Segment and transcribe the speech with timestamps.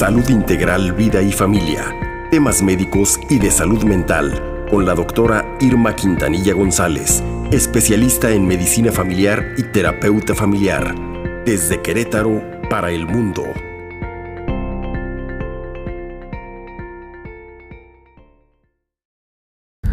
[0.00, 1.94] Salud Integral, Vida y Familia.
[2.30, 8.92] Temas médicos y de salud mental con la doctora Irma Quintanilla González, especialista en medicina
[8.92, 10.94] familiar y terapeuta familiar.
[11.44, 13.44] Desde Querétaro para el mundo.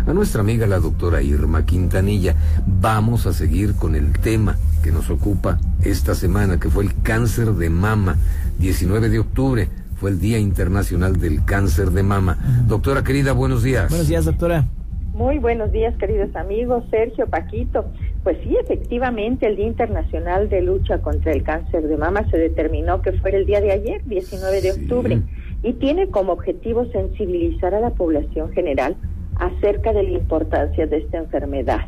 [0.08, 2.34] a nuestra amiga la doctora Irma Quintanilla.
[2.66, 7.52] Vamos a seguir con el tema que nos ocupa esta semana, que fue el cáncer
[7.56, 8.16] de mama,
[8.58, 9.70] 19 de octubre.
[9.98, 12.38] Fue el Día Internacional del Cáncer de Mama.
[12.68, 13.90] Doctora querida, buenos días.
[13.90, 14.68] Buenos días, doctora.
[15.16, 16.84] Muy buenos días, queridos amigos.
[16.92, 17.86] Sergio, Paquito.
[18.24, 23.02] Pues sí, efectivamente, el Día Internacional de Lucha contra el Cáncer de Mama se determinó
[23.02, 25.22] que fue el día de ayer, 19 de octubre,
[25.64, 28.96] y tiene como objetivo sensibilizar a la población general
[29.40, 31.88] acerca de la importancia de esta enfermedad.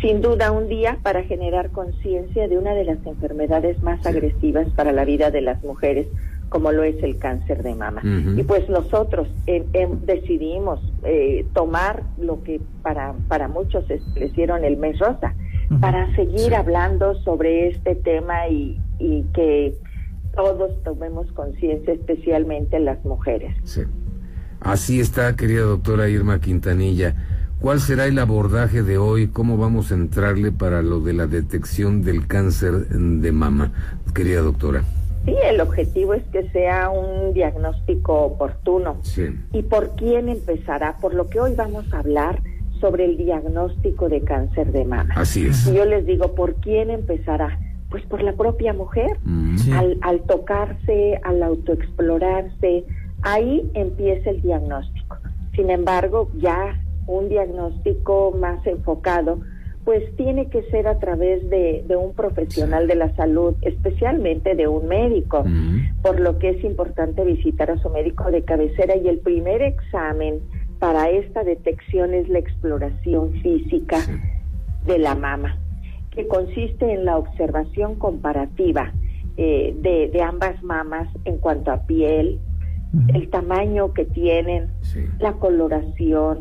[0.00, 4.92] Sin duda, un día para generar conciencia de una de las enfermedades más agresivas para
[4.92, 6.06] la vida de las mujeres,
[6.48, 8.02] como lo es el cáncer de mama.
[8.04, 9.28] Y pues nosotros
[10.04, 15.34] decidimos eh, tomar lo que para, para muchos establecieron el mes rosa,
[15.80, 19.74] para seguir hablando sobre este tema y, y que
[20.34, 23.56] todos tomemos conciencia, especialmente las mujeres.
[23.64, 23.82] Sí.
[24.60, 27.14] Así está, querida doctora Irma Quintanilla.
[27.60, 29.28] ¿Cuál será el abordaje de hoy?
[29.28, 33.72] ¿Cómo vamos a entrarle para lo de la detección del cáncer de mama,
[34.14, 34.84] querida doctora?
[35.26, 38.96] Sí, el objetivo es que sea un diagnóstico oportuno.
[39.02, 39.26] Sí.
[39.52, 40.96] ¿Y por quién empezará?
[40.98, 42.40] Por lo que hoy vamos a hablar
[42.80, 45.12] sobre el diagnóstico de cáncer de mama.
[45.16, 45.66] Así es.
[45.66, 47.58] Y yo les digo, ¿por quién empezará?
[47.90, 49.56] Pues por la propia mujer, Mm.
[49.74, 52.84] al, al tocarse, al autoexplorarse,
[53.22, 55.16] ahí empieza el diagnóstico.
[55.54, 59.40] Sin embargo, ya un diagnóstico más enfocado,
[59.86, 64.66] pues tiene que ser a través de, de un profesional de la salud, especialmente de
[64.66, 65.44] un médico,
[66.02, 70.40] por lo que es importante visitar a su médico de cabecera y el primer examen
[70.80, 74.12] para esta detección es la exploración física Sí.
[74.86, 75.56] de la mama,
[76.10, 78.92] que consiste en la observación comparativa
[79.36, 82.40] eh, de, de ambas mamas en cuanto a piel,
[83.14, 85.00] el tamaño que tienen, Sí.
[85.20, 86.40] la coloración,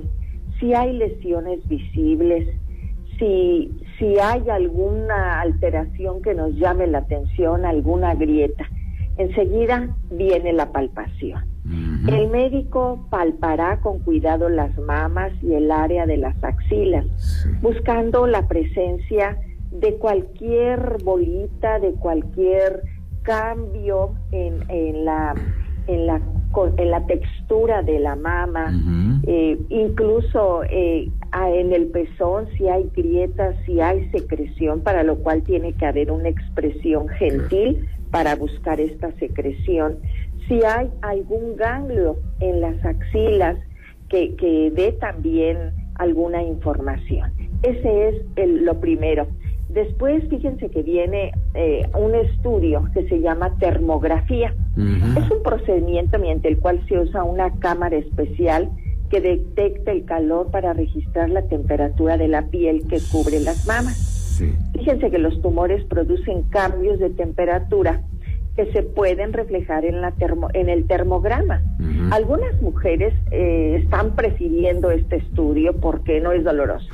[0.60, 2.48] si hay lesiones visibles,
[3.18, 8.66] si, si hay alguna alteración que nos llame la atención, alguna grieta.
[9.18, 11.44] Enseguida viene la palpación.
[12.08, 17.50] El médico palpará con cuidado las mamas y el área de las axilas, Sí.
[17.62, 19.38] buscando la presencia
[19.72, 22.82] de cualquier bolita, de cualquier
[23.24, 25.34] cambio en, en la
[25.88, 26.22] en la
[26.78, 28.72] en la textura de la mama,
[29.28, 31.10] eh, incluso eh,
[31.44, 36.12] en el pezón si hay grietas, si hay secreción, para lo cual tiene que haber
[36.12, 39.98] una expresión gentil para buscar esta secreción.
[40.48, 43.58] Si hay algún ganglio en las axilas
[44.10, 45.58] que, que dé también
[45.96, 47.32] alguna información.
[47.64, 49.28] Ese es el- lo primero.
[49.70, 54.54] Después, fíjense que viene eh, un estudio que se llama termografía.
[55.18, 58.70] Es un procedimiento mediante el cual se usa una cámara especial
[59.10, 63.96] que detecta el calor para registrar la temperatura de la piel que cubre las mamas.
[64.38, 64.54] Sí.
[64.74, 68.02] Fíjense que los tumores producen cambios de temperatura
[68.56, 71.62] que se pueden reflejar en, la termo- en el termograma.
[72.12, 76.88] Algunas mujeres eh, están prefiriendo este estudio porque no es doloroso.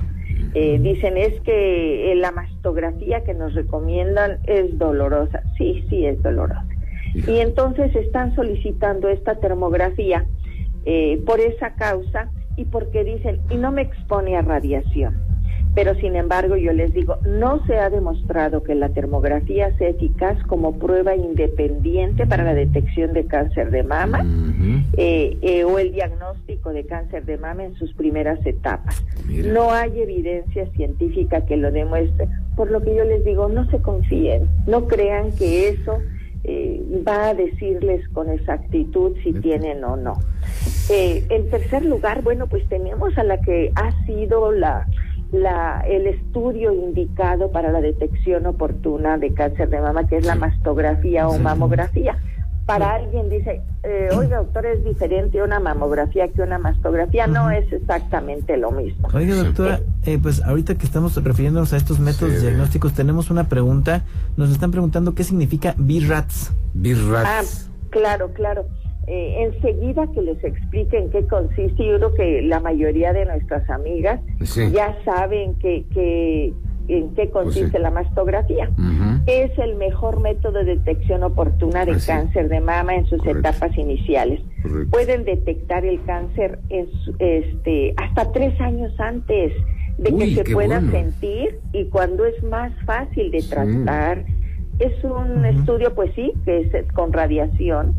[0.54, 5.44] Eh, dicen es que eh, la mastografía que nos recomiendan es dolorosa.
[5.58, 6.66] Sí, sí es dolorosa.
[7.14, 10.26] Y entonces están solicitando esta termografía
[10.86, 15.32] eh, por esa causa y porque dicen, y no me expone a radiación.
[15.74, 20.38] Pero sin embargo, yo les digo, no se ha demostrado que la termografía sea eficaz
[20.48, 24.26] como prueba independiente para la detección de cáncer de mama
[24.98, 29.02] eh, eh, o el diagnóstico de cáncer de mama en sus primeras etapas.
[29.26, 29.54] Mira.
[29.54, 32.28] No hay evidencia científica que lo demuestre,
[32.58, 36.00] por lo que yo les digo, no se confíen, no crean que eso
[36.44, 40.14] eh, va a decirles con exactitud si tienen o no.
[40.92, 44.88] Eh, en tercer lugar, bueno, pues tenemos a la que ha sido la,
[45.32, 50.36] la, el estudio indicado para la detección oportuna de cáncer de mama, que es la
[50.36, 52.18] mastografía o mamografía.
[52.66, 57.26] Para alguien dice, eh, oiga, doctor, es diferente una mamografía que una mastografía.
[57.28, 59.10] No es exactamente lo mismo.
[59.14, 62.42] Oiga, doctora, eh, pues ahorita que estamos refiriéndonos a estos métodos Sí.
[62.42, 64.04] diagnósticos, tenemos una pregunta.
[64.38, 66.54] Nos están preguntando qué significa BRATS.
[66.74, 67.70] Birrats.
[67.70, 68.66] Ah, claro, claro.
[69.14, 73.70] Eh, enseguida que les explique en qué consiste, yo creo que la mayoría de nuestras
[73.70, 74.72] amigas Sí.
[74.72, 76.54] ya saben que, que
[76.88, 77.80] en qué consiste Pues sí.
[77.84, 78.70] la mastografía.
[79.28, 82.08] Es el mejor método de detección oportuna de Así.
[82.08, 83.50] cáncer de mama en sus Correcto.
[83.50, 84.40] etapas iniciales.
[84.64, 84.90] Correcto.
[84.92, 89.52] Pueden detectar el cáncer en su- este, hasta tres años antes
[89.98, 90.92] de Uy, que se pueda bueno.
[90.94, 93.50] sentir y cuando es más fácil de Sí.
[94.82, 97.94] Es un estudio, pues sí, que es con radiación,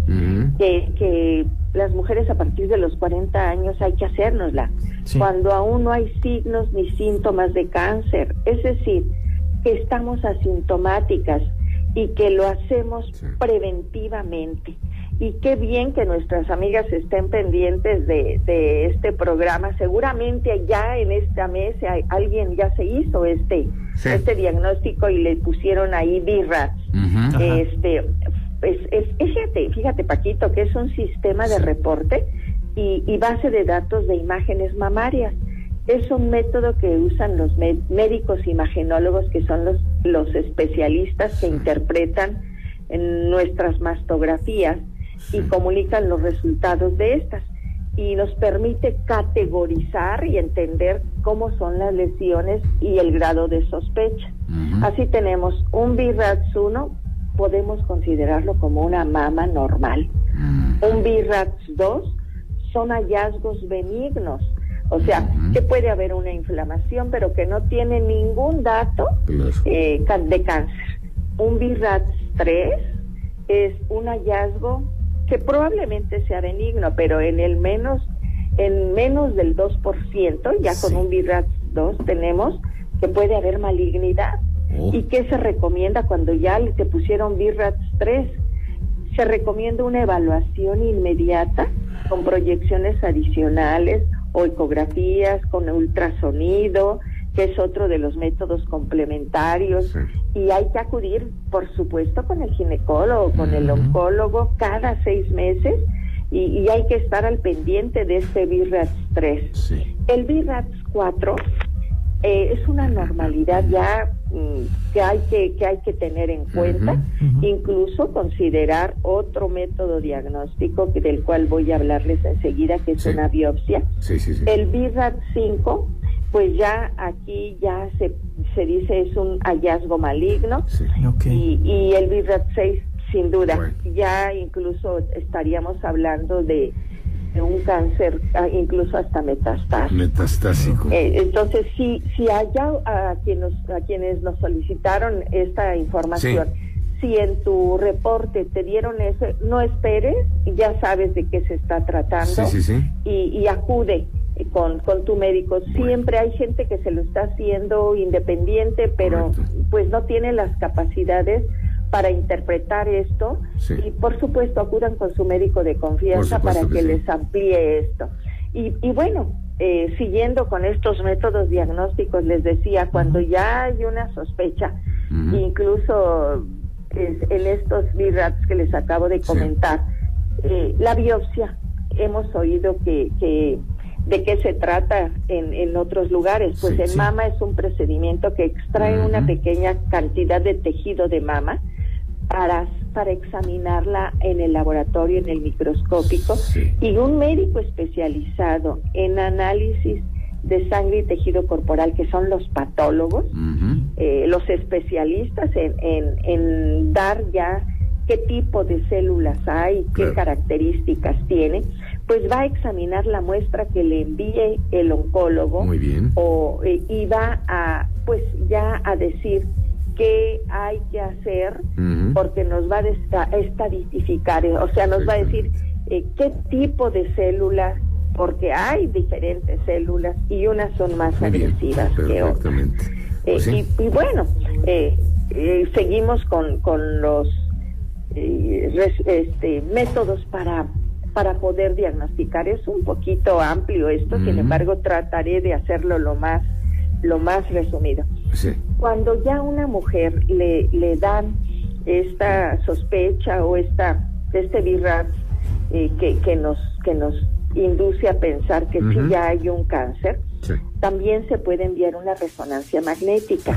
[0.59, 4.71] que, que las mujeres a partir de los 40 años hay que hacérnosla,
[5.05, 5.19] Sí.
[5.19, 8.35] cuando aún no hay signos ni síntomas de cáncer.
[8.45, 9.05] Es decir,
[9.63, 11.43] que estamos asintomáticas
[11.95, 13.27] y que lo hacemos Sí.
[13.39, 14.75] preventivamente.
[15.21, 19.77] Y qué bien que nuestras amigas estén pendientes de, de este programa.
[19.79, 24.09] Seguramente ya en esta mes hay- alguien ya se hizo este, Sí.
[24.09, 26.23] este diagnóstico y le pusieron ahí.
[26.95, 27.45] Ajá.
[27.45, 28.05] Este,
[28.61, 32.25] pues, es, fíjate, fíjate Paquito, que es un sistema de reporte
[32.75, 35.35] y, y base de datos de imágenes mamarias.
[35.87, 41.49] Es un método que usan los mé- médicos imagenólogos, que son los, los especialistas que
[41.49, 42.43] interpretan
[42.89, 44.79] en nuestras mastografías
[45.33, 47.43] y comunican los resultados de estas.
[47.97, 54.33] Y nos permite categorizar y entender cómo son las lesiones y el grado de sospecha.
[54.83, 56.91] Así tenemos un BIRATS 1,
[57.37, 60.09] podemos considerarlo como una mama normal.
[60.81, 62.17] Un BIRATS 2
[62.73, 64.41] son hallazgos benignos,
[64.89, 69.51] o sea, que puede haber una inflamación, pero que no tiene ningún dato Claro.
[69.67, 71.01] eh, de cáncer.
[71.39, 72.71] Un BIRATS 3
[73.49, 74.83] es un hallazgo
[75.29, 78.03] que probablemente sea benigno, pero en el menos
[78.59, 80.87] en menos del 2%, ya Sí.
[80.87, 82.61] con un BIRATS 2 tenemos
[83.01, 84.35] que puede haber malignidad.
[84.79, 84.91] Oh.
[84.93, 88.29] ¿Y qué se recomienda cuando ya le te pusieron BIRATS 3?
[89.17, 91.69] Se recomienda una evaluación inmediata
[92.09, 94.03] con proyecciones adicionales
[94.33, 97.01] o ecografías con ultrasonido,
[97.35, 99.89] que es otro de los métodos complementarios.
[99.93, 99.99] Sí.
[100.41, 105.75] Y hay que acudir, por supuesto, con el ginecólogo, con el oncólogo cada seis meses
[106.31, 109.51] y, y hay que estar al pendiente de este BIRATS 3.
[109.57, 109.97] Sí.
[110.09, 111.37] El BIRATS 4
[112.25, 117.03] eh, es una normalidad ya mm, que hay que, que hay que tener en cuenta,
[117.43, 123.09] incluso considerar otro método diagnóstico que- del cual voy a hablarles enseguida, que es Sí.
[123.11, 123.83] una biopsia.
[123.99, 124.45] Sí, sí, sí.
[124.47, 125.89] El BIRAT 5,
[126.33, 128.13] pues ya aquí ya se,
[128.55, 130.85] se dice es un hallazgo maligno Sí.
[131.07, 131.27] Ok.
[131.27, 132.83] y, y el BIRAT 6
[133.13, 133.75] sin duda Bueno.
[133.95, 136.73] ya incluso estaríamos hablando de,
[137.35, 139.95] de un cáncer ah, incluso hasta metastásico.
[139.95, 140.89] Metastásico.
[140.91, 146.49] Eh, entonces, si, si allá a, quienes, a quienes nos solicitaron esta información,
[147.03, 150.17] si en tu reporte te dieron eso, no esperes,
[150.57, 152.85] ya sabes de qué se está tratando Sí, sí, sí.
[153.05, 154.07] y, y acude
[154.53, 155.61] con, con tu médico.
[155.75, 159.53] Siempre hay gente que se lo está haciendo independiente, pero Correcto.
[159.71, 161.45] pues no tiene las capacidades
[161.91, 163.75] para interpretar esto Sí.
[163.87, 166.87] y por supuesto acudan con su médico de confianza para que, que sí.
[166.89, 168.09] les amplíe esto.
[168.55, 174.13] Y, y bueno, eh, siguiendo con estos métodos diagnósticos, les decía, cuando ya hay una
[174.15, 174.73] sospecha,
[175.33, 176.45] incluso
[176.91, 179.27] es- en estos BIRATs que les acabo de Sí.
[179.27, 179.81] comentar,
[180.43, 181.57] eh, la biopsia,
[181.97, 183.59] hemos oído que, que
[184.07, 186.59] de qué se trata en, en otros lugares.
[186.61, 186.97] Pues Sí, sí.
[186.97, 191.61] mama es un procedimiento que extrae una pequeña cantidad de tejido de mama
[192.29, 196.73] para, para examinarla en el laboratorio, en el microscópico, Sí.
[196.81, 200.03] y un médico especializado en análisis
[200.43, 203.25] de sangre y tejido corporal, que son los patólogos,
[203.97, 207.65] eh, los especialistas en, en, en dar ya
[208.09, 210.15] qué tipo de células hay, qué Claro.
[210.15, 211.63] características tiene,
[212.07, 216.11] pues va a examinar la muestra que le envíe el oncólogo Muy bien.
[216.15, 219.47] o eh, y va a pues ya a decir
[219.97, 221.61] qué hay que hacer
[222.15, 225.51] porque nos va a estadistificar, eh, o sea, nos va a decir
[225.91, 227.79] eh, qué tipo de células,
[228.15, 231.53] porque hay diferentes células y unas son más Muy bien.
[231.53, 232.55] agresivas que otras.
[232.55, 232.69] Eh,
[233.25, 233.67] Pues sí.
[233.79, 234.27] y, y bueno,
[234.67, 234.97] eh,
[235.31, 237.29] eh, seguimos con, con los
[238.15, 240.67] res- este, métodos para,
[241.13, 242.49] para poder diagnosticar.
[242.49, 246.43] Es un poquito amplio esto, sin embargo trataré de hacerlo lo más,
[247.03, 248.05] lo más resumido.
[248.33, 248.55] Sí.
[248.79, 251.35] Cuando ya a una mujer le, le dan
[251.87, 255.07] esta sospecha o esta, este BIRAT
[255.73, 257.15] eh, que, que, nos, que nos
[257.55, 258.93] induce a pensar que Ujú.
[258.93, 260.55] sí ya hay un cáncer, Sí.
[260.81, 263.57] también se puede enviar una resonancia magnética.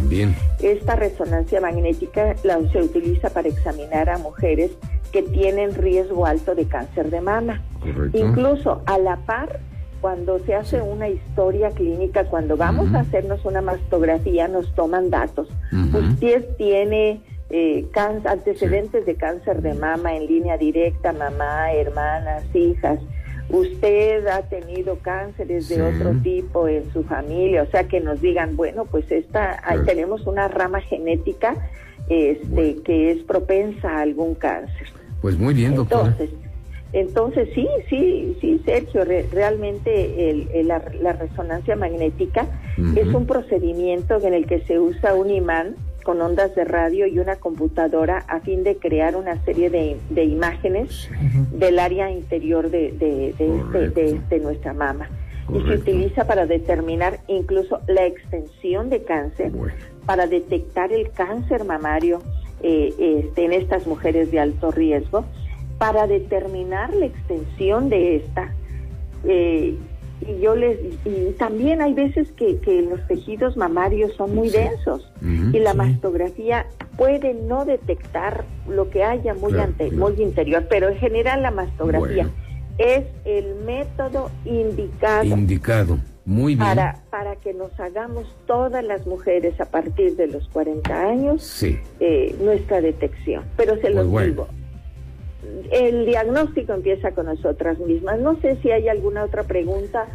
[0.62, 4.70] Esta resonancia magnética la, se utiliza para examinar a mujeres
[5.16, 7.62] que tienen riesgo alto de cáncer de mama.
[7.80, 8.18] Correcto.
[8.18, 9.62] Incluso a la par
[10.02, 15.48] cuando se hace una historia clínica, cuando vamos a hacernos una mastografía, nos toman datos.
[15.94, 17.88] Usted tiene eh,
[18.26, 23.00] antecedentes de cáncer de mama en línea directa, mamá, hermanas, hijas.
[23.50, 28.58] Usted ha tenido cánceres de otro tipo en su familia, o sea que nos digan,
[28.58, 31.56] bueno, pues esta, ahí tenemos una rama genética
[32.10, 34.90] este, que es propensa a algún cáncer.
[35.26, 36.10] Pues muy bien, doctora.
[36.10, 36.30] Entonces,
[36.94, 42.46] entonces sí, sí, sí, Sergio, realmente el, la, resonancia magnética
[42.96, 47.18] es un procedimiento en el que se usa un imán con ondas de radio y
[47.18, 51.10] una computadora a fin de crear una serie de, imágenes
[51.54, 52.92] del área interior de,
[54.30, 55.10] de, nuestra mama.
[55.52, 59.52] Y se utiliza para determinar incluso la extensión de cáncer,
[60.06, 62.22] para detectar el cáncer mamario
[62.68, 65.24] eh, este, en estas mujeres de alto riesgo,
[65.78, 68.56] para determinar la extensión de esta.
[69.24, 69.76] Eh,
[70.28, 75.12] y yo les y también hay veces que, que los tejidos mamarios son muy densos
[75.22, 76.66] y la mastografía
[76.98, 82.30] puede no detectar lo que haya muy ante, muy interior pero en general la mastografía
[82.78, 85.26] es el método indicado.
[85.26, 90.48] Indicado muy bien para para que nos hagamos todas las mujeres a partir de los
[90.50, 91.64] 40 años
[92.00, 94.48] eh, nuestra detección pero se los digo
[95.72, 98.20] el diagnóstico empieza con nosotras mismas.
[98.20, 100.06] No sé si hay alguna otra pregunta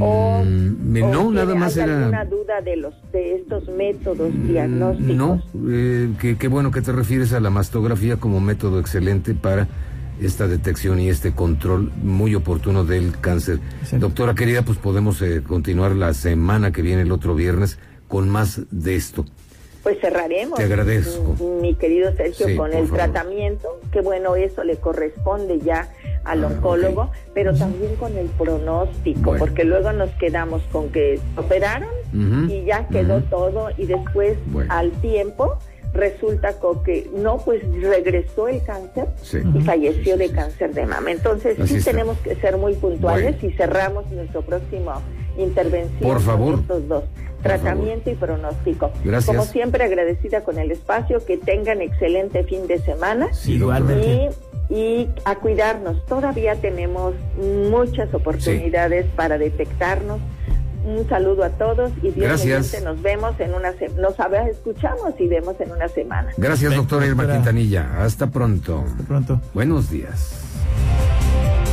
[0.00, 5.16] o, mm, no, nada más hay alguna duda de los de estos métodos mm, diagnósticos.
[5.16, 9.68] No, eh, qué bueno que te refieres a la mastografía como método excelente para
[10.26, 13.58] esta detección y este control muy oportuno del cáncer.
[13.92, 17.78] Doctora querida, pues podemos eh, continuar la semana que viene, el otro viernes,
[18.08, 19.24] con más de esto.
[19.82, 20.58] Pues cerraremos.
[20.58, 21.36] Te agradezco.
[21.60, 25.90] Mi querido Sergio, con el tratamiento, que bueno, eso le corresponde ya
[26.24, 31.90] al ah, oncólogo, pero también con el pronóstico, porque luego nos quedamos con que operaron
[32.48, 34.38] y ya quedó todo y después
[34.70, 35.58] al tiempo
[35.94, 39.06] resulta que no, pues regresó el cáncer
[39.54, 41.10] y falleció de cáncer de mama.
[41.10, 44.92] Entonces sí tenemos que ser muy puntuales y cerramos nuestro próximo
[45.38, 46.60] intervención Por favor.
[46.60, 47.04] estos dos
[47.44, 48.90] tratamiento y pronóstico.
[49.04, 49.26] Gracias.
[49.26, 53.28] Como siempre, agradecida con el espacio, que tengan excelente fin de semana.
[53.46, 54.30] Igualmente.
[54.70, 56.04] Y, a cuidarnos.
[56.06, 57.14] Todavía tenemos
[57.70, 60.20] muchas oportunidades para detectarnos.
[60.84, 62.44] Un saludo a todos y Dios
[62.82, 64.00] nos vemos en una semana.
[64.02, 64.16] Nos
[64.50, 66.32] escuchamos y vemos en una semana.
[66.36, 68.02] Gracias, doctora Irma Quintanilla.
[68.02, 68.84] Hasta pronto.
[68.86, 69.40] Hasta pronto.
[69.54, 70.44] Buenos días.